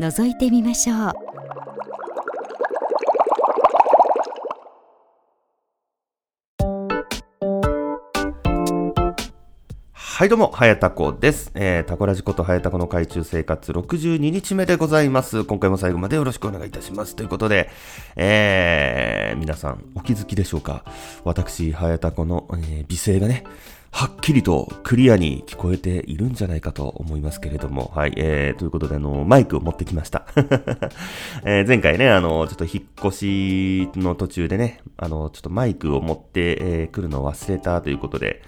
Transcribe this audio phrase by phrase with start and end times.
[0.00, 0.96] 覗いてみましょう
[9.92, 11.52] はいどうも、はやたこです。
[11.54, 15.44] えー、タコラジコとはやたこの海中生活62日目でございます。
[15.44, 17.14] 今回も最後までよろしくお願いいたします。
[17.14, 17.70] ということで、
[18.16, 20.84] えー、皆さんお気づきでしょうか？
[21.22, 23.44] 私、はやたこの、えー、美声がね、
[23.90, 30.26] はっきりとクリアに聞こえているんじゃないかと思いますけれども、はい、えー、ということで、あの、マイクを持ってきました。
[31.44, 38.42] えー、前回ね、あの、ちょっと引っ越しの途中でね、あの、ちょっとマイクを持って、えー、来るのを忘れたということで、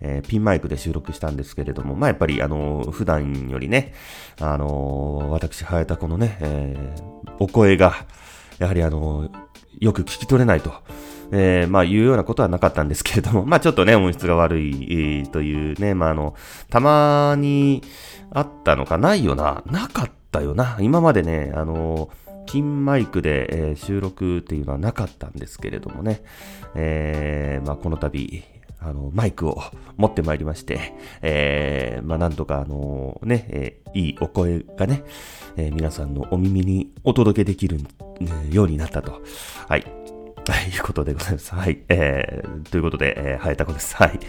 [0.00, 3.94] えー、ピンマイクで収録したんですけれども、まあ、やっぱり、あの、普段よりね、
[4.40, 7.94] あの、私、はやたこのね、えーお声が、
[8.58, 9.28] やはりあの
[9.80, 10.72] よく聞き取れないと。
[11.36, 16.34] えー、まあ、いうようなことはなかったんですけれども、 まあ、ちょっとね、音質が悪い、というね、まあ、あの、
[16.70, 17.82] たまに
[18.30, 20.78] あったのかないよな、なかったよな。
[20.80, 22.08] 今までね、あの
[22.46, 26.22] ピンマイクで、えー、収録っていうのはなかったんですけれどもね、
[26.74, 28.44] えー、まあ、この度、
[28.80, 29.60] あの、マイクを
[29.96, 35.04] 持ってまいりまして、えー、まあ、なんとかあのね、えー、いいお声がね、
[35.56, 37.80] えー、皆さんのお耳にお届けできる、
[38.52, 39.22] ようになったと。
[39.68, 39.84] はい。
[40.44, 41.54] と いうことでございます。
[41.54, 41.78] はい。
[41.88, 43.96] えー、ということで、えー、はやたこです。
[43.96, 44.20] はい。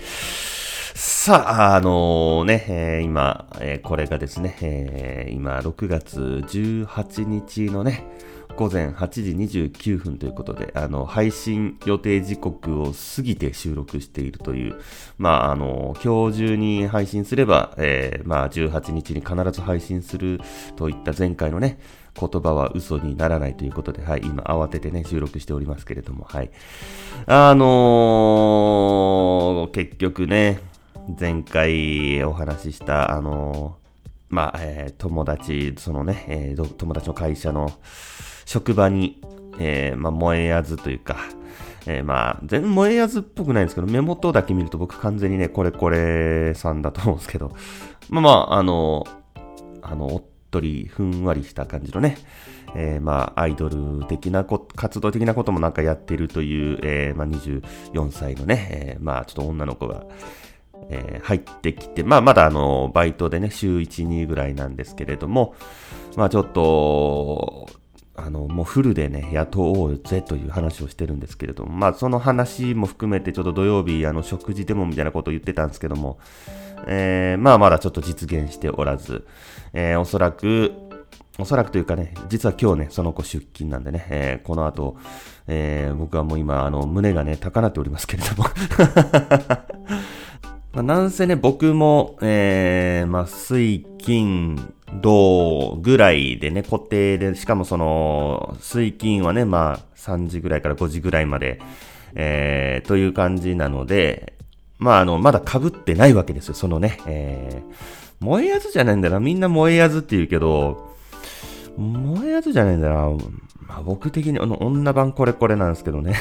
[0.93, 8.05] さあ、あのー、ね、えー、今、えー、これがですね、えー、今、6月18日のね、
[8.55, 9.31] 午前8時
[9.67, 14.79] 29分ということで、あの、配信予定時刻を過ぎて収録しているという、
[15.17, 20.39] まあ、あの、今日中に配信すれば、えー、まあ、18日に必ず配信する
[20.77, 21.79] といった前回のね、
[22.17, 26.49] 言葉は嘘にならないということで、はい、今慌ててね、収録しておりますけれども、はい。
[27.25, 30.61] あのー、結局ね、
[31.19, 37.69] 前回お話しした、あのー、まあ、えー、友達、そのね、えー、友達の会社の、
[38.45, 39.21] 職場に、
[39.59, 41.17] えー、まあ、燃えやずというか、
[41.87, 47.55] えー、まあ、全然燃えやずっぽくないんですけど、目元だけ見ると僕完全にね、これこれさんだと思うんですけど、
[48.09, 49.05] まあまあ、あの、
[49.81, 52.17] あの、おっとり、ふんわりした感じのね、
[52.75, 60.05] えー、まあ、アイドル的なこ、活動的なこともなんかやってるという、えー、まあ、24歳のね、えー、まあ、ちょっと女の子が、
[60.89, 65.55] えー、入ってきて、まあ、まだあの、バイトでね、週1、2ぐらいなんですけれども、
[66.17, 67.69] まあ、ちょっと、
[68.17, 76.19] あの、もうフルでね、雇おうぜという話をしてるんですけれども、まあその話も含めてちょっと土曜日、あの、食事でもみたいなことを言ってたんですけども、
[76.87, 79.25] えー、まあまだちょっと実現しておらず、
[79.73, 80.73] えー、おそらく、
[81.37, 84.95] おそらくというかね、実は今日ね、その子出勤なんでね、えー、この後、
[85.47, 88.45] えー、僕はもう今、あの、胸がね、高鳴っておりますけれども。
[90.71, 101.59] まあ、なんせね、僕も、えー、まあ、水、金、銅ぐらいでね、固定で、しかもその、水金はね、まあ、3時ぐらいから5時ぐらいまで、
[102.15, 104.33] えー、という感じなので、
[104.77, 107.73] まあ、あの、まだ被ってないわけですよ、そのね、えー、
[108.19, 110.95] 燃えやつじゃないんだな、みんな燃えやつって言うけど、
[111.77, 113.09] 燃えやつじゃないんだな、
[113.67, 116.15] まあ、僕的に、あの、女版これこれなんですけどね。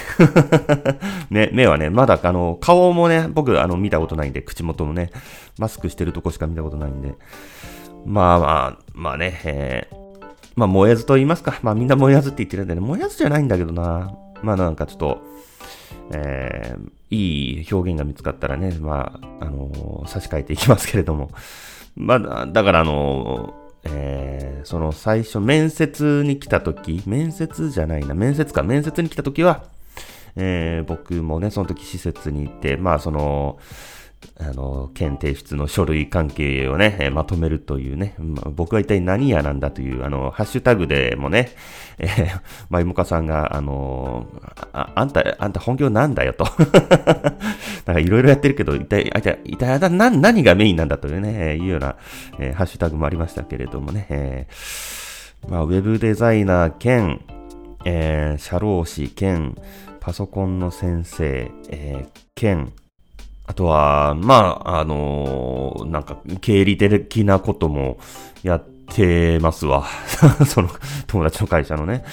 [1.31, 5.11] ね、目はね、まだ、あの、顔もね、僕、あの、見たことないんで、口元もね、
[5.59, 7.15] マスクしてるとこしか見たことないんで。
[8.05, 9.97] まあまあ、まあね、えー、
[10.57, 11.59] まあ、燃えずと言いますか。
[11.63, 14.17] まあ、みんな燃えずって言ってるんでね、燃えずじゃないんだけどな。
[14.43, 15.23] まあ、なんかちょっと、
[16.13, 21.31] えー、いい表現が見つかったらね、まあ、あのー、差し替えていきますけれども。
[21.97, 29.65] まあ、だからあのーえー、その最初、面接に来た時、面接じゃないな、面接か、面接に来た時は、
[30.37, 33.59] えー、僕もね、その時施設に行って、まあ、その、
[34.39, 41.51] あの、県提出の書類関係をね、まとめるというね、まあ、僕は一体何やなんだという、あの、ハッシュタグでもね、
[41.99, 44.27] えー、まゆもかさんが、あの
[44.73, 46.45] あ、あんた、あんた本業なんだよと。
[47.87, 51.97] なんかいろいろやってるけど、一体、一体、一体、な、何がメインなんだというね、えー、いうような、
[52.39, 57.21] えー、ハッシュタグもありましたけれどもね、えー、まあ、ウェブデザイナー兼、
[57.85, 59.57] えー、社労士兼、
[60.01, 62.73] パソコンの先生、えー、兼、
[63.47, 67.99] あとは、まあ、あのー、なんか、経理的なことも
[68.43, 69.85] やってますわ。
[70.47, 70.69] その
[71.07, 72.05] 友達の会社のね。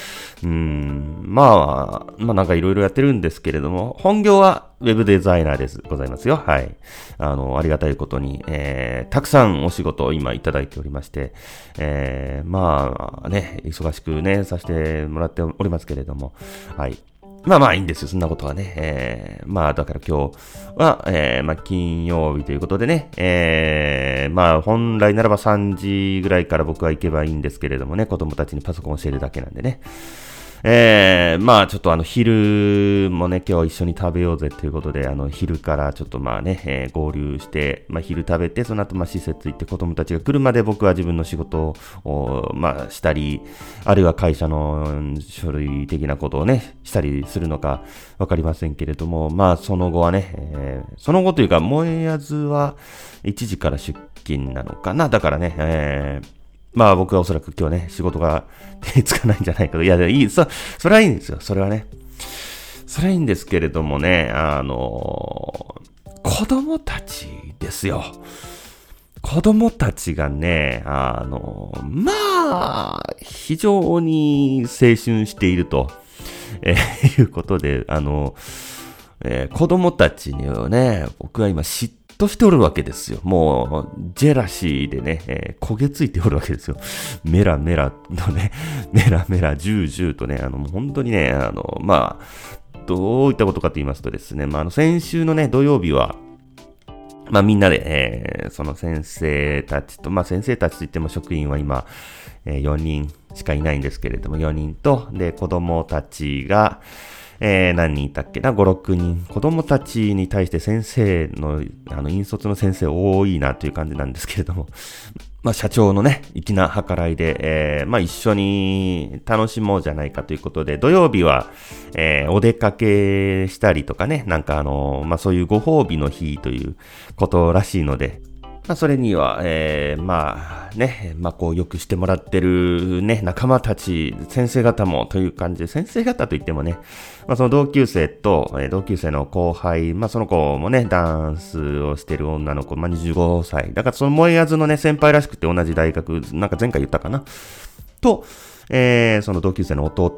[0.43, 1.21] うん。
[1.23, 5.81] まあ、まあなんかいろいろやってるんですけれども、本業はウェブデザイナーです。
[5.87, 6.41] ございますよ。
[6.45, 6.75] はい。
[7.17, 11.33] あの、ありがたいことに、えー、たくさんお仕事を今いただいておりまして、
[11.77, 16.33] えー、まあね、忙しくね、させてもらっておりますけれども、
[16.75, 16.97] はい。
[17.43, 18.73] まあまあいいんですよ、そんなことはね。
[18.77, 20.37] えー、まあだから今日
[20.75, 29.81] は、えー、まあ金曜日ということでね、えー、まあ本来ならば3時ぐらいから僕は行けばいいんですけれどもね、子供たちにパソコン教えるだけなんでね。
[30.63, 43.41] えー、まあちょっとあの昼もね、今日一緒に食べようぜということで、あの昼からちょっとまあね、えー、合流して、まあ昼食べて、その後まあ施設行って子供たちが来るまで僕は自分の仕事を、まあしたり、
[43.85, 47.83] あるいは会社の書類的なことをね、したりするのか
[48.19, 52.75] わかりませんけれども、まあその後はね、えー、その後というか、燃えやずは
[53.23, 55.09] 1時から出勤なのかな。
[55.09, 56.40] だからね、えー
[56.73, 58.45] まあ僕はおそらく今日ね、仕事が
[58.81, 59.83] 手につかないんじゃないかと。
[59.83, 60.47] いや、いい、そ、
[60.77, 61.37] それはいいんですよ。
[61.39, 61.85] それはね。
[62.87, 65.75] それはいいんですけれどもね、あの
[66.23, 67.27] 子供たち
[67.59, 68.03] ですよ。
[69.21, 75.91] 子供たちがね、あのまあ、非常に青春していると、
[76.63, 78.35] えー、いうことで、あの
[79.23, 81.91] えー、子供たちにはね、僕は今嫉
[82.21, 83.19] としておるわけですよ。
[83.23, 86.77] もう、ジェラシーでね、えー、焦げついておるわけですよ。
[87.23, 88.51] メラメラとね、
[88.93, 96.15] メラメラ、ジュージューとね、あの、本当にね、あの、まあ、どういったことかと言いますとですね、まあ、あの、先週のね、土曜日は、
[97.31, 101.85] まあみんなで、えー、その先生たちと、まあ先生たちといっても職員は今、
[102.45, 106.81] えー、4人しかいないんですけれども、4人と、で、子供たちが、
[107.43, 109.25] えー、何人いたっけな、5、6人。
[109.27, 114.67] 子供たちに対して先生の、あの、引率の先生多いなという感じなんですけれども、
[115.41, 121.49] まあ、社長のね、粋な計らいで、えー、まあ、一緒に楽しもうじゃないかということで、土曜日は、
[121.95, 126.75] えー、お出かけしたりとかね、なんかあの、まあ、そういうご褒美の日という
[127.15, 128.21] ことらしいので、
[128.67, 136.77] まあ、それには、えー、まあね、まあこうよくしてもらってるね、仲間たち、先生方もという感じで、先生方といってもね、
[137.27, 143.73] まあその同級生と、えー、同級生の後輩、まあその子もね、ダンスをしてる女の子、まあ25歳。
[143.73, 147.23] だからその燃えやずのね、先輩らしくて同じ大学、なんか前回言ったかな？
[147.99, 148.23] と、
[148.69, 150.11] えー、その同級生の弟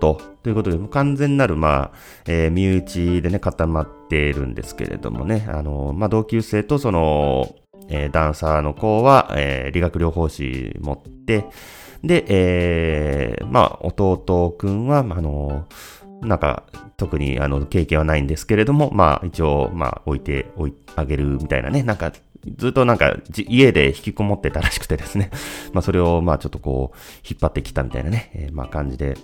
[0.44, 1.98] ということで、完全なる、まあ、
[2.28, 7.56] えー、身内でね、固まっているんですけれどもね、あの、まあ、同級生とその、
[7.90, 11.46] えー、ダンサーの子は、えー、理学療法士持って、
[12.04, 15.68] で、えー、まあ、弟くんは、あの、
[16.22, 16.64] なんか、
[16.98, 22.12] 特に、あの、経験はないんですけれども、まあ、一応、まあ、置いて、置い、あげるみたいなね、なんか、
[22.58, 23.16] ずっとなんか、
[23.48, 25.32] 家で引きこもってたらしくてですね、
[25.74, 26.98] まあ、それを、まあ、ちょっとこう、
[27.28, 29.16] 引っ張ってきたみたいなね、えー、まあ、感じで、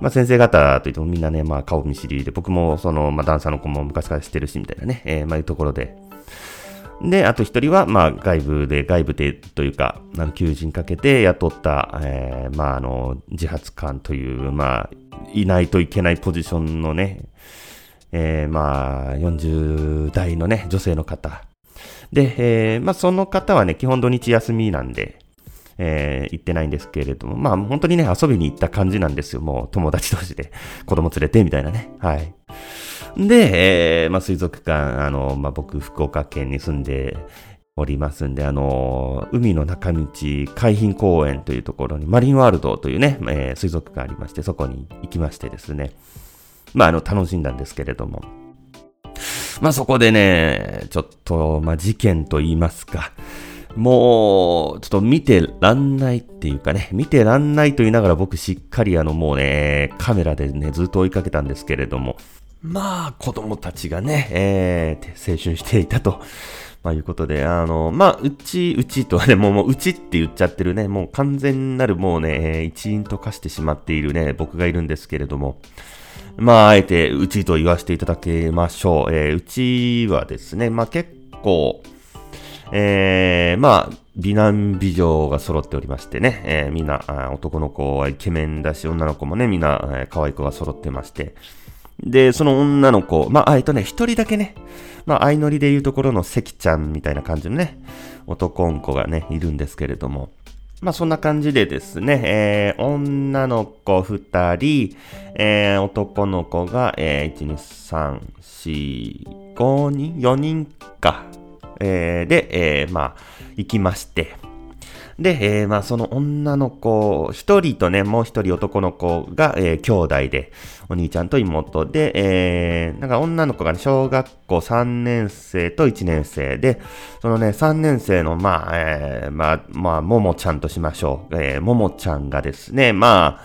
[0.00, 5.96] まあ、先生方といってもみんなね、まあ、顔見知りで、僕も、その、まあ、ダンサーの子も昔から知ってるし、みたいなね、えー、まあ、いうところで、
[7.02, 14.90] で、あと一人は、まあ、外部で、外部でというか、あの、求人かけて雇った、えー、まあ、あの、自発官という、まあ、
[15.32, 17.20] いないといけないポジションのね、
[18.12, 21.42] えー、まあ、40代のね、女性の方。
[22.12, 25.18] で、えー、まあ、その方はね、基本土日休みなんで、
[25.78, 29.42] えー、行ってないんですけれども、まあ、本当にね、遊びに行った感じなんですよ。
[29.42, 30.50] もう、友達同士で、
[30.86, 31.90] 子供連れて、みたいなね。
[31.98, 32.32] はい。
[33.16, 37.16] で、えー、まあ、水族館、あの、まあ、僕、福岡県に住んで
[37.74, 40.06] おりますんで、あの、海の中道
[40.54, 45.92] 海浜公園というところに、マリンワールドというね、えー、水族館ありまして、そこに行きましてですね、
[46.74, 48.22] まあ、あの、楽しんだんですけれども、
[49.62, 53.12] まあ、そこでね、ちょっと、まあ、事件と言いますか、
[53.76, 62.16] もう、ちょっと見てらんないっていうかね、見てらんないと言いながら僕しっかりあのもうね、カメラでね、ずっと追いかけたんですけれども、
[62.66, 66.20] まあ、子供たちがね、えー、青春していたと。
[66.82, 75.58] まあ、いうことで、あの、まあ、うち、うちとはね、もう、もう、うちって言っちゃってるね、もう完全なるもうね、一員と化してしまっているね、僕がいるんですけれども、
[76.36, 79.12] まあ、あえて、うちと言わせていただきましょう。
[79.12, 81.10] えー、うちはですね、まあ結
[81.42, 81.82] 構、
[82.72, 91.34] えー、まあ、美男美女が揃っておりましてね、えー、みんな、男の子はイケメンだし、女の子もね、みんな、えー、可愛い子が揃ってまして、
[92.00, 94.54] で、その女の子、まあ、えっとね、一人だけね、
[95.06, 97.78] まあ、相乗りでいうところの関ちゃんみたいな感じのね、
[98.26, 100.30] 男の子がね、いるんですけれども、
[100.82, 104.96] まあ、そんな感じでですね、えー、女の子二人、
[105.34, 108.20] えー、男の子が、えー、1、2、3、
[109.54, 110.66] 4、5人 ?4 人
[111.00, 111.24] か。
[111.80, 113.16] えー、で、えー、まあ、
[113.56, 114.34] 行きまして、
[115.18, 120.52] で、えー、まあその女の子、一人とね、もう一人男の子が、えー、兄弟で、
[120.88, 126.80] お兄ちゃんと妹で、えー、なんか女の子がね、小学校3年生と1年生で、
[127.22, 131.36] そのね、3年生の、まあ、えー、まあ、まあ、ももちゃんとしましょう。
[131.36, 133.44] えー、ももちゃんがですね、まあ、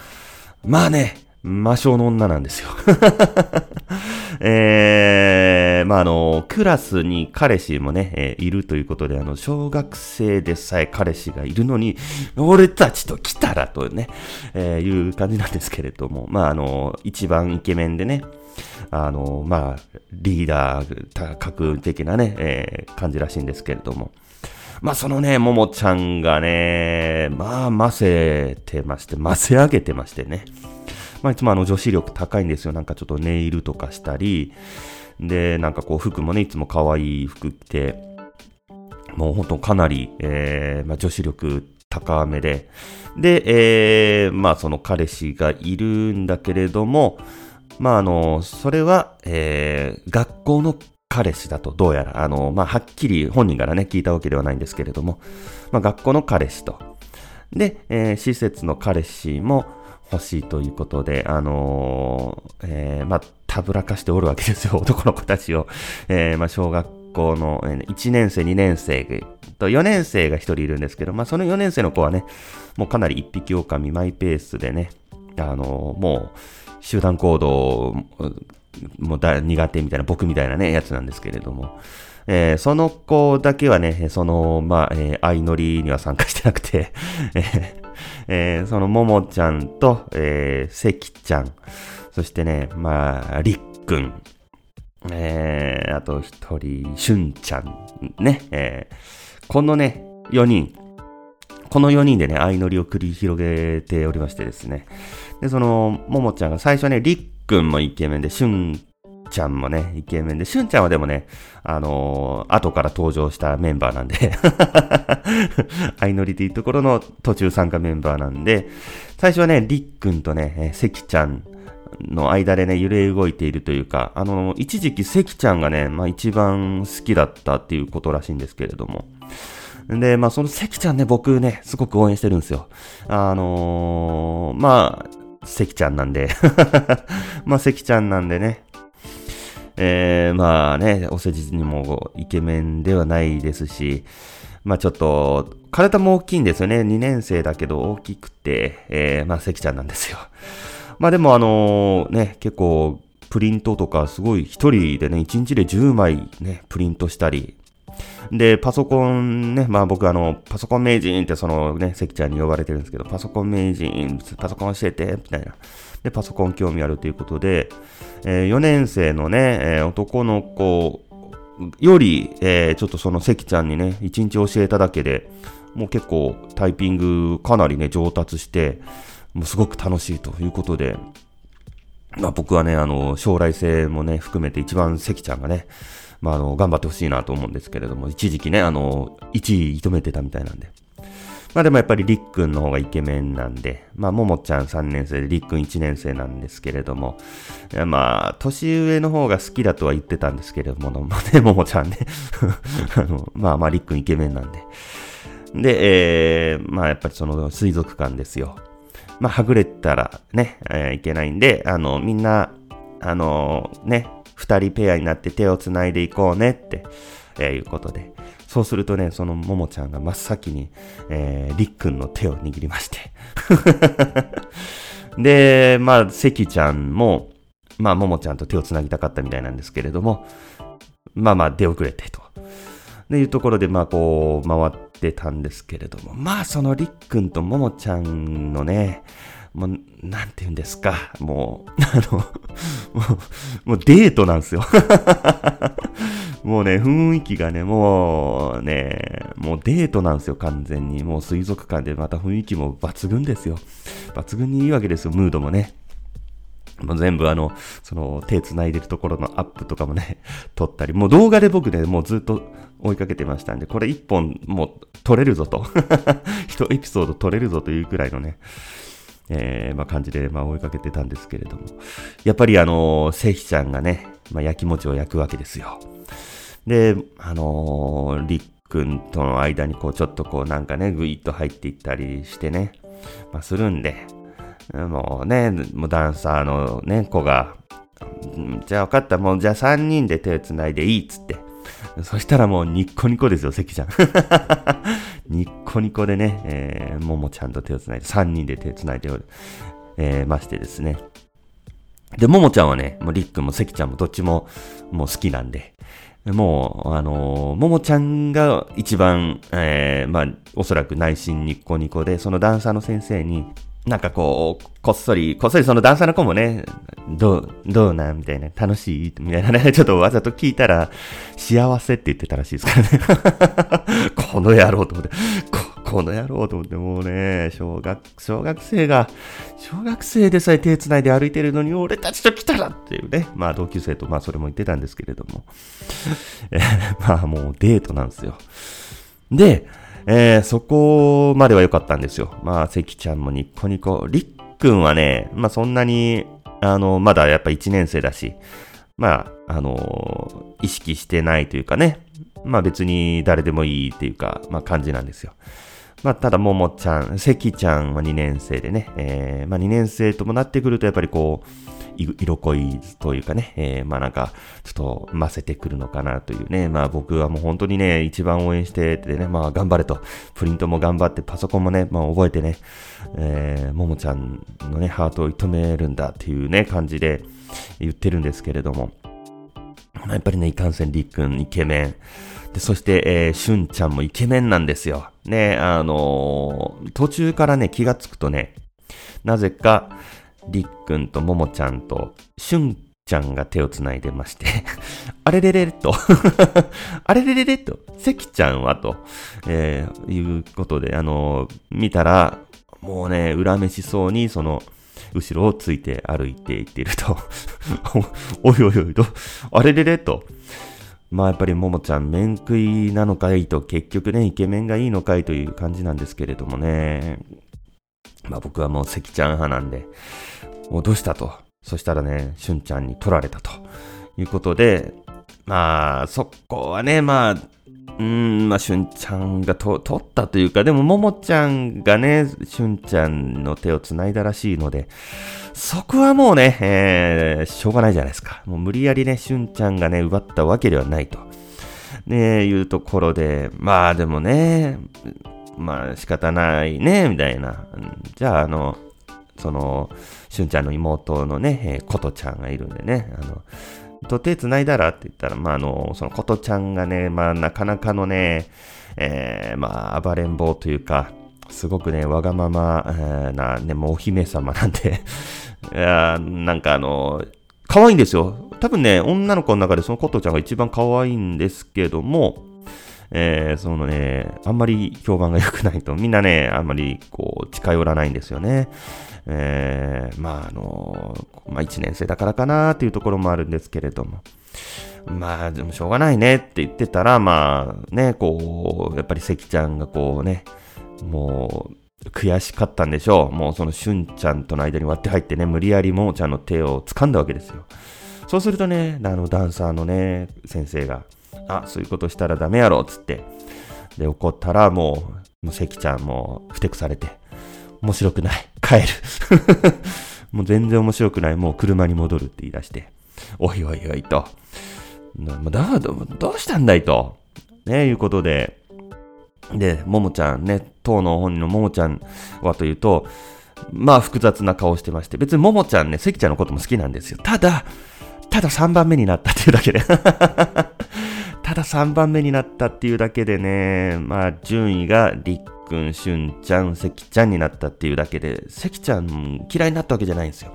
[0.66, 2.70] まあね、魔性の女なんですよ
[4.44, 11.96] えー、まあ、あの、クラスに彼氏もね、えー、いるということで、あの、小学生でさえ彼氏がいるのに、
[12.36, 14.08] 俺たちと来たらとね、
[14.56, 18.24] えー、いう感じなんですけれども、まあ、あの、一番イケメンでね、
[18.90, 24.12] あの、まあ、リーダー、格的なね、えー、感じらしいんですけれども、
[24.82, 30.46] まあそのね、ももちゃんがね、まあ、ませてまして、ませ上げてましてね。
[31.22, 32.74] まあいつもあの女子力高いんですよ。
[32.74, 34.54] なんかちょっとネイルとかしたり、
[35.20, 37.96] で、なんかこう服もね、いつも可愛い服着て、
[39.16, 42.70] もう本当かなり、えー、まあ女子力高めで、
[43.18, 47.18] で、えー、まあその彼氏がいるんだけれども、
[47.80, 50.76] まああの、それは、えー、学校の
[51.12, 55.20] 彼氏だと、どうやら、あの、まあ、はっきり本人からね、聞いたわけではないんですけれども、
[55.74, 56.80] まあ、学校の彼氏と。
[57.52, 59.66] で、えー、施設の彼氏も
[60.12, 65.68] 欲しいということで、あのー、えー、まあ、たぶらかしておるわけですよ、 男の子たちを。
[66.08, 69.06] えー、まあ、小学校の1年生、2年生
[69.60, 72.24] と4年生が1人いるんですけど、まあ、その4年生の子はね、
[72.78, 74.90] もうかなり一匹狼マイペースでね、
[75.38, 76.40] あのー、もう、
[76.82, 77.96] 集団行動
[79.00, 81.80] もだ苦手みたいな、僕みたいなね、やつなんですけれども、
[82.28, 86.94] えー、その子だけはね、その、まあ、えー、相乗りには参加してなくて。
[87.36, 87.81] えー、
[88.28, 91.52] えそのももちゃんと、えー、せきちゃん、
[92.12, 94.14] そしてね、まあ、りっくん、
[95.12, 100.74] えー、あと一人、しゅんちゃん、ね、えー、このね、4人、
[101.70, 104.86] この4人でね、相乗りを繰り広げておりましてですね。
[105.42, 108.80] で、その、ももちゃんが最初ね、りっくんもイケメンで、しゅん
[109.32, 111.26] ちゃんもね、イケメンで、しゅんちゃんはでもね、
[111.64, 114.32] あのー、後から登場したメンバーなんで
[116.00, 118.70] 相乗りでいうところの途中参加メンバーなんで、
[119.18, 121.44] 最初はね、りっくんとね、せきちゃん
[122.02, 129.06] の間でね、揺れ動いているというか、あのー、一時期せきちゃんがね、まあ一番好きだったっていうことらしいんですけれども、
[129.88, 132.68] で、まあ、その関ちゃんね、僕ね、すごく応援してるんですよ。
[133.08, 136.30] あのー、まあ、関ちゃんなんで
[137.46, 138.64] まあ、関ちゃんなんでね。
[139.78, 144.04] えー、まあね、お世辞にもイケメンではないですし、
[144.64, 146.82] まあちょっと、体も大きいんですよね。
[146.82, 150.18] 2年生だけど大きくて、えー、まあ関ちゃんなんですよ。
[151.00, 153.00] まあでもあのね、結構、
[153.30, 157.56] プリントとかすごい一人でね、1日で10枚ね、プリントしたり、
[158.32, 165.54] で、パソコンね、まあ僕あの、パソコン名人ってそのね、関ちゃんに呼ばれてるんですけど、パソコン名人、パソコン教えて、みたいな。
[166.04, 167.70] で、パソコン興味あるということで、
[168.26, 171.02] えー、4年生のね、えー、男の子
[171.80, 175.30] より、えー、ちょっとその関ちゃんにね、1日教えただけで、
[175.76, 178.82] もう結構タイピングかなりね、上達して、
[179.34, 180.98] もうすごく楽しいということで、
[182.18, 185.68] まあ僕はね、あの、将来性もね、含めて一番関ちゃんがね、
[186.22, 190.72] まあ、あの、頑張ってほしいなと思うんですけれども、一時期ね、あの、1位射止めてたみたいなんで。
[191.54, 197.18] まあでもやっぱりりっくんの方がイケメンなんで、まあももちゃん3年生でりっくん1年生なんですけれども、
[197.86, 201.98] まあ、年上の方が好きだとは言ってたんですけれども、まあね、ももちゃんね
[202.96, 204.64] あの、まあまありっくんイケメンなんで。
[205.54, 208.56] で、えー、まあやっぱりその水族館ですよ。
[209.20, 212.52] まあはぐれたらね、えー、いけないんで、あの、みんな、
[213.02, 216.84] あのね、二人ペアになって手を繋いでいこうねって、
[217.40, 218.14] えー、いうことで。
[218.52, 220.72] そうするとね、そのももちゃんが真っ先に、
[221.10, 223.14] えー、りっくんの手を握りまして
[225.18, 227.30] で、まあ、関ちゃんも、
[227.78, 230.26] まあ、ももちゃんと手を繋ぎたかったみたいなんですけれども、
[231.14, 232.22] まあまあ、出遅れてと。
[233.10, 239.04] でいうところで、まあ、こう、回ってたんですけれども、まあ、そのりっくんとももちゃんのね、
[239.54, 239.70] もう、
[240.04, 242.26] なんて言うんですか、もう、 あの、も
[243.66, 244.62] う、もうデートなんですよ。
[246.44, 251.04] もうね、雰囲気がね、もうね、もうデートなんですよ、完全に。
[251.04, 253.58] もう水族館でまた雰囲気も抜群ですよ。
[254.16, 255.74] 抜群にいいわけですよ、ムードもね。
[256.84, 257.52] もう全部あの、
[257.84, 260.18] その手繋いでるところのアップとかもね、
[260.56, 262.42] 撮ったり、もう動画で僕ね、もうずっと
[262.82, 265.66] 追いかけてましたんで、これ一本もう撮れるぞと。
[266.48, 268.38] 一エピソード撮れるぞというくらいのね、
[269.34, 271.64] えー、まあ、感じで、まあ、追いかけてたんですけれども。
[272.24, 275.80] やっぱりあの、セヒちゃんがね、まあ、焼き餅を焼くわけですよ。
[276.68, 282.72] で、あのー、りっ君との間にこうちょっとこうなんかね、ぐいっと入っていったりしてね、
[283.34, 284.08] まあするんで、
[284.74, 287.56] もうね、もうダンサーのね、子が、
[288.66, 291.36] じゃあ分かった、もうじゃあ3人で手を繋いでいいっつって。
[292.04, 293.88] そしたらもうニッコニコですよ、関ちゃん。
[295.32, 299.26] ニッコニコでね、えー、ももちゃんと手を繋いで、3人で手を繋いでおる、
[299.98, 300.98] えー、ましてですね。
[302.18, 304.48] で、ももちゃんはね、もうりっくんも関ちゃんもどっちも
[304.92, 305.74] もう好きなんで、
[306.26, 313.46] もう、あのー、ももちゃんが一番、えー、まあ、おそらく内心ニッコニコで、そのダンサーの先生に、
[313.86, 316.66] なんかこう、こっそり、こっそりそのダンサーの子もね、
[317.10, 320.92] どう、どうなんみたいな、楽しいみたいなね、ちょっとわざと聞いたら、
[321.36, 324.12] 幸せって言ってたらしいですからね。
[324.32, 325.10] この野郎と思って、
[325.50, 329.10] こ、この野郎と思って、もうね、小学、小学生が、
[329.58, 333.28] 小学生でさえ手繋いで歩いてるのに、俺たちと来たらっていうね。
[333.36, 335.44] まあ同級生と、まあそれも言ってたんですけれども。
[336.52, 336.60] え
[337.00, 338.38] まあもうデートなんですよ。
[339.32, 339.68] で、
[340.08, 342.34] えー、そこまでは良かったんですよ。
[342.44, 344.08] まあ、関ちゃんもニッコニコ。
[344.10, 346.26] りっくんはね、まあそんなに、
[346.62, 348.34] あの、まだやっぱ1年生だし、
[348.98, 352.06] まあ、あの意識してないというかね、
[352.46, 355.34] まあ別に誰でもいいっていうか、まあ感じなんですよ。
[356.04, 361.81] まあ、ただ、ももちゃん、関ちゃんは2年生でね、えー、まあ2年生ともなってくると、やっぱりこう、
[362.20, 364.32] 色恋というかね、えー、まあなんか、
[364.64, 370.02] ちょっと混ぜてくるのかなというね、まあ僕はもう本当にね、一番応援しててね、まあ頑張れと、
[370.36, 372.58] プリントも頑張って、パソコンもね、まあ覚えてね、
[373.16, 377.24] えー、ももちゃんのね、ハートを射止めるんだっていうね、感じで
[377.80, 378.92] 言ってるんですけれども、
[380.10, 381.96] やっぱりね、いかんせんりっくん、イケメン。
[382.54, 385.10] で、そして、えー、しゅんちゃんもイケメンなんですよ。
[385.26, 388.56] ね、あのー、途中からね、気がつくとね、
[389.24, 389.90] なぜか、
[390.50, 394.46] りっくんとももちゃんと、しゅんちゃんが手をつないでまして
[395.26, 395.94] あれれれと
[397.04, 398.96] あれれれれと、 せきちゃんはと、
[399.48, 402.40] えー、いうことで、あのー、見たら、
[402.82, 404.64] もうね、恨めしそうに、その、
[405.14, 407.18] 後ろをついて歩いていっていると
[408.44, 409.06] おいおいおいと、
[409.52, 410.24] あれれれと、
[411.12, 417.20] まあやっぱりももちゃん、面食いなのかいと、結局ね、イケメンがいいのかいという感じなんですけれどもね。
[418.30, 419.86] まあ僕はもう関ちゃん派なんで、
[420.70, 421.32] もうどうしたと。
[421.64, 423.52] そしたらね、しゅんちゃんに取られたと
[424.18, 424.94] いうことで、
[425.46, 427.36] まあ、そこはね、まあ、
[428.00, 434.88] うん、まあ、しゅんちゃんがと取ったというか、でも、ももちゃんがね、しゅんちゃんの手を繋いだらしいので、
[435.54, 438.42] そこはもうね、えー、しょうがないじゃないですか。
[438.46, 441.20] もう無理やりね、しゅんちゃんがね、奪ったわけではないと。
[442.08, 444.80] ね、いうところで、まあでもね、
[445.58, 447.66] まあ仕方ないね、みたいな。
[448.16, 448.78] じゃあ、あの、
[449.38, 449.90] その、
[450.30, 453.42] しゅんちゃんの妹のね、えー、ことちゃんがいるんでね、あの、
[454.08, 458.48] と手繋いだらって言ったら、まあ、あの、そのことちゃんがね、まあ、なかなかのね、
[458.98, 461.12] えー、まあ、暴れん坊というか、
[461.50, 465.02] すごくね、わがまま、えー、な、ね、もうお姫様なんで
[465.74, 467.24] いやなんかあの、
[467.68, 468.50] 可愛いんですよ。
[468.60, 472.44] 多分ね、女の子の中でそのことちゃんが一番可愛いんですけども、
[473.12, 478.70] えー、そのね、あんまり評判が良くないと、みんなね、あんまりこう、近寄らないんですよね。
[479.28, 481.16] えー、まあ、あの、
[481.48, 484.22] まあ、1年生だからかなっていうところもあるんですけれども。
[485.06, 490.44] まあ、でもしょうがないねって言ってたら、まあ、ね、こう、やっぱり関ちゃんがこうね、
[491.04, 493.36] もう、悔しかったんでしょう。
[493.36, 497.66] もうそのしゅんちゃんとの間に割って入ってね、無理やりももちゃんの手を掴んだわけですよ。
[498.28, 501.04] そうするとね、あのダンサーのね、先生が、
[501.48, 503.24] あ、そういうことしたらダメやろ、つって。
[503.98, 505.04] で、怒ったらも
[505.42, 507.08] う、もう関ちゃんもふてくされて、
[507.82, 508.48] 面白くない。
[508.62, 508.84] 帰る。
[510.32, 511.36] もう全然面白くない。
[511.36, 512.88] もう車に戻るって言い出して、
[513.40, 514.26] おいおいおいと。
[515.20, 517.18] だ、どうしたんだいと。
[517.66, 518.58] ね、いうことで、
[519.54, 522.02] で、ももちゃんね、当の本人のももちゃん
[522.42, 523.06] はというと、
[523.72, 527.20] まあ複雑な顔してまして、別にももちゃんね、関ちゃんのことも好きなんですよ。
[527.22, 527.66] ただ、
[528.30, 529.82] ただ3番目になったっていうだけで
[531.44, 540.52] ただ3番目になったっていうだけでね、まあ順位がりっくん、しゅんちゃん、せきちゃんになったっていうだけで、せきちゃん嫌いになったわけじゃないんですよ。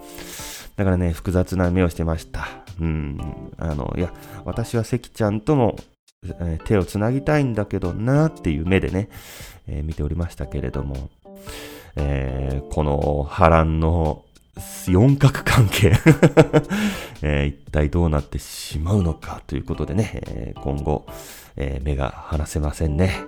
[0.76, 2.46] だからね、複雑な目をしてました。
[2.80, 3.18] うん。
[3.56, 4.12] あの、いや、
[4.44, 5.76] 私はせきちゃんとも、
[6.22, 9.08] えー、手をつなぎたいんだけどなっていう目でね、
[9.66, 11.08] えー、見ておりましたけれども、
[11.96, 14.24] えー、この波乱の
[14.86, 15.92] 四角関係
[17.22, 21.06] えー、一体どうなってしまうのかということでね、えー、今後、
[21.56, 23.26] えー、目が離せませんね。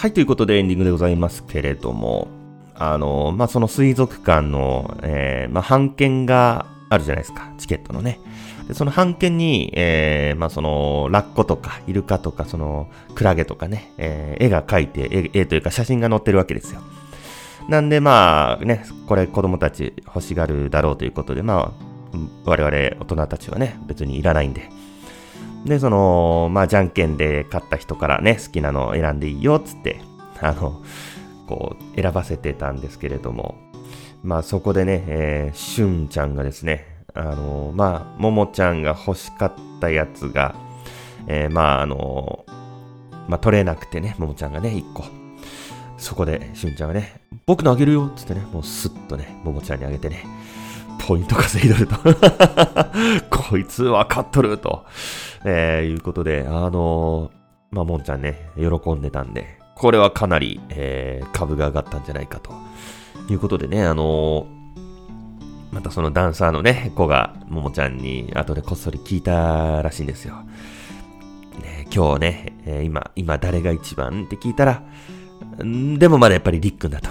[0.00, 2.28] はい、ということでエンディングでございますけれども、
[2.76, 8.20] あの、まあ、その水族館の、えー、まあ、半券があるじゃないですか、チケットのね。
[8.66, 16.80] でその半券に、えー、まあ、その、ラッコとか、イルカとか、その、クラゲとかね、えー、絵が描いて、絵、絵というか写真が載ってるわけですよ。
[17.68, 24.70] なんでまあね、これ子供たち欲しがるだろうということで、まあ、我々大人たちはね、別にいらないんで。
[25.66, 30.00] で、その、まあ、じゃんけんで買った人からね、好きなのを選んでいいよ、つって、
[30.40, 30.82] あの、
[31.46, 33.56] こう、選ばせてたんですけれども、
[34.22, 40.54] まあ、そこでね、えー、しゅんちゃんがですね、あの、まあ、ももちゃんが欲しかったやつが、
[41.26, 42.44] えー、まあ、あの、
[43.28, 45.04] まあ、取れなくてね、ももちゃんがね、1個。
[45.96, 50.24] そこで、しゅんちゃんがね、僕のあげるよっつってね、もうスッとね、ももちゃんにあげてね、
[51.06, 51.96] ポイント稼いどると。
[53.30, 54.84] こいつわかっとると、
[55.44, 57.30] えー、いうことで、あのー、
[57.70, 62.50] まあ、もんちゃんね、喜んでたんで、これはかなり、えー、株が上がったんじゃないかと。
[63.32, 70.44] いうことでね、あのー、またそのダンサーのね、子が、ももちゃんに後でこっそり聞いたらしいんですよ。
[71.60, 74.82] ね、今日ね、えー、今、今誰が一番って聞いたら、
[75.64, 77.10] んでもまだやっぱりリックンだと。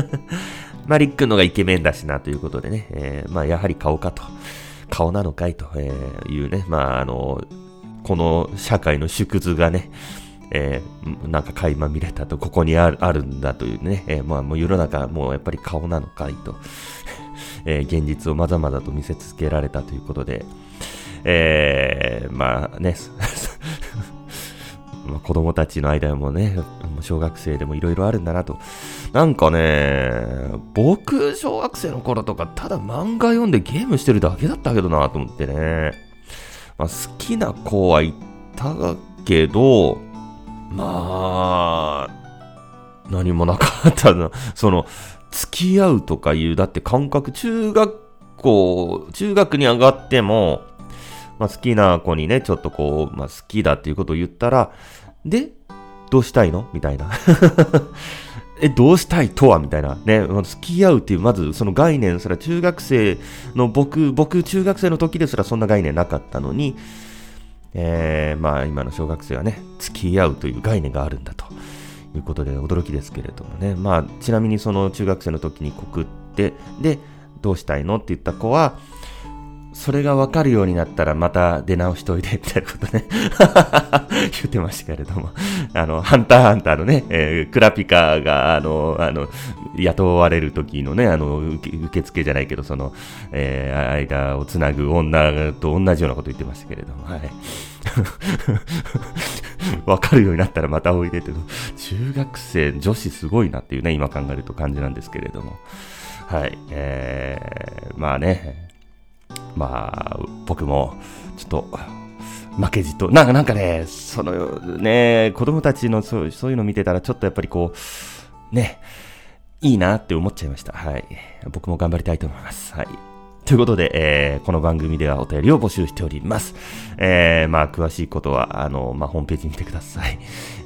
[0.86, 4.22] まあ、リックンのがイケメンだしなということでね、えー、まあ、やはり顔かと。
[4.90, 7.44] 顔なのかいというね、まあ、あの、
[8.02, 9.90] この社会の縮図がね、
[10.50, 16.56] えー、なんか垣間見れたと、ここにあるあるんだというね、えー、まあもう世の中もうやっぱり顔なのかいと、
[17.64, 20.44] えー、現実をまざまざと見せつけられたということで、
[21.24, 22.96] えー、まあね、
[25.22, 26.56] 子供たちの間もね、
[27.00, 28.58] 小学生でもいろいろあるんだなと。
[29.12, 30.10] なんかね、
[30.74, 35.92] 僕、小学生の頃とか、ただ漫画読んでゲームしてるだけだったけどなと思ってね。
[36.76, 38.14] まあ、好きな子はい
[38.54, 38.74] た
[39.24, 39.98] けど、
[40.70, 42.18] まあ、
[43.10, 44.30] 何もなかったな。
[44.54, 44.86] その、
[45.30, 47.94] 付き合うとかいう、だって感覚、中学
[48.36, 50.62] 校、中学に上がっても、
[51.38, 54.70] まあ、好きな子にね、ちょっとこう、まあ、好きだっていうことを言ったら、
[55.24, 55.52] で、
[56.10, 56.68] どうしたいの？
[56.72, 57.10] みたいな。
[58.60, 59.58] え、どうしたいとは？
[59.58, 59.96] みたいな。
[60.04, 63.18] ね、付き合うっていう、まずその概念すら、中学生
[63.54, 66.76] の僕、僕、中学生の時ですらそんな概念なかったのに、
[67.80, 71.46] えー、まあ今の小学生はね、付き合うという概念があるんだと
[72.16, 73.76] いうことで驚きですけれどもね。
[73.76, 76.98] まあちなみにその中学生の時に告って、で、
[77.40, 78.78] どうしたいのって言った子は、
[79.78, 83.04] それがわかるようになったらまた出直しといて、みたいなことね
[84.10, 85.30] 言ってましたけれども
[85.72, 89.28] あの、ハンターハンターのね、えー、クラピカが、あの、あの、
[89.76, 92.92] 雇われる時のね、あの、受付じゃないけど、その、
[93.30, 97.30] えー、間をつなぐ女と同じようなこと言ってましたけれども、はい。
[99.86, 101.30] わかるようになったらまたおいでって、
[101.76, 105.56] 中学生、女子すごいなっていうね、今考えると感じなんですけれども。
[106.26, 106.58] はい。
[106.70, 108.67] えー、まあね、
[109.58, 110.94] まあ、僕も、
[111.36, 111.78] ちょっと、
[112.58, 117.72] 負けじと、なんかなんかね、そのね、子供たちのそうそういうの見てたら、ちょっとやっぱりこ
[118.52, 118.80] う、ね、
[119.60, 120.72] いいなって思っちゃいました。
[120.72, 121.04] はい。
[121.50, 122.74] 僕も頑張りたいと思います。
[122.74, 123.07] はい。
[123.48, 126.54] ということで、えー、この番組ではお便りを募集しております。
[126.98, 130.18] えー、まあ、詳しいことは、あの、まあ、ホームページ見てください。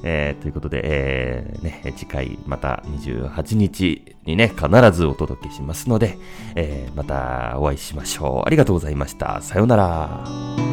[0.02, 6.18] えー、ということで、えー、ね、次回、また28日にね、必ずお届けしますので、
[6.56, 8.46] えー、またお会いしましょう。
[8.48, 9.40] ありがとうございました。
[9.42, 10.71] さようなら。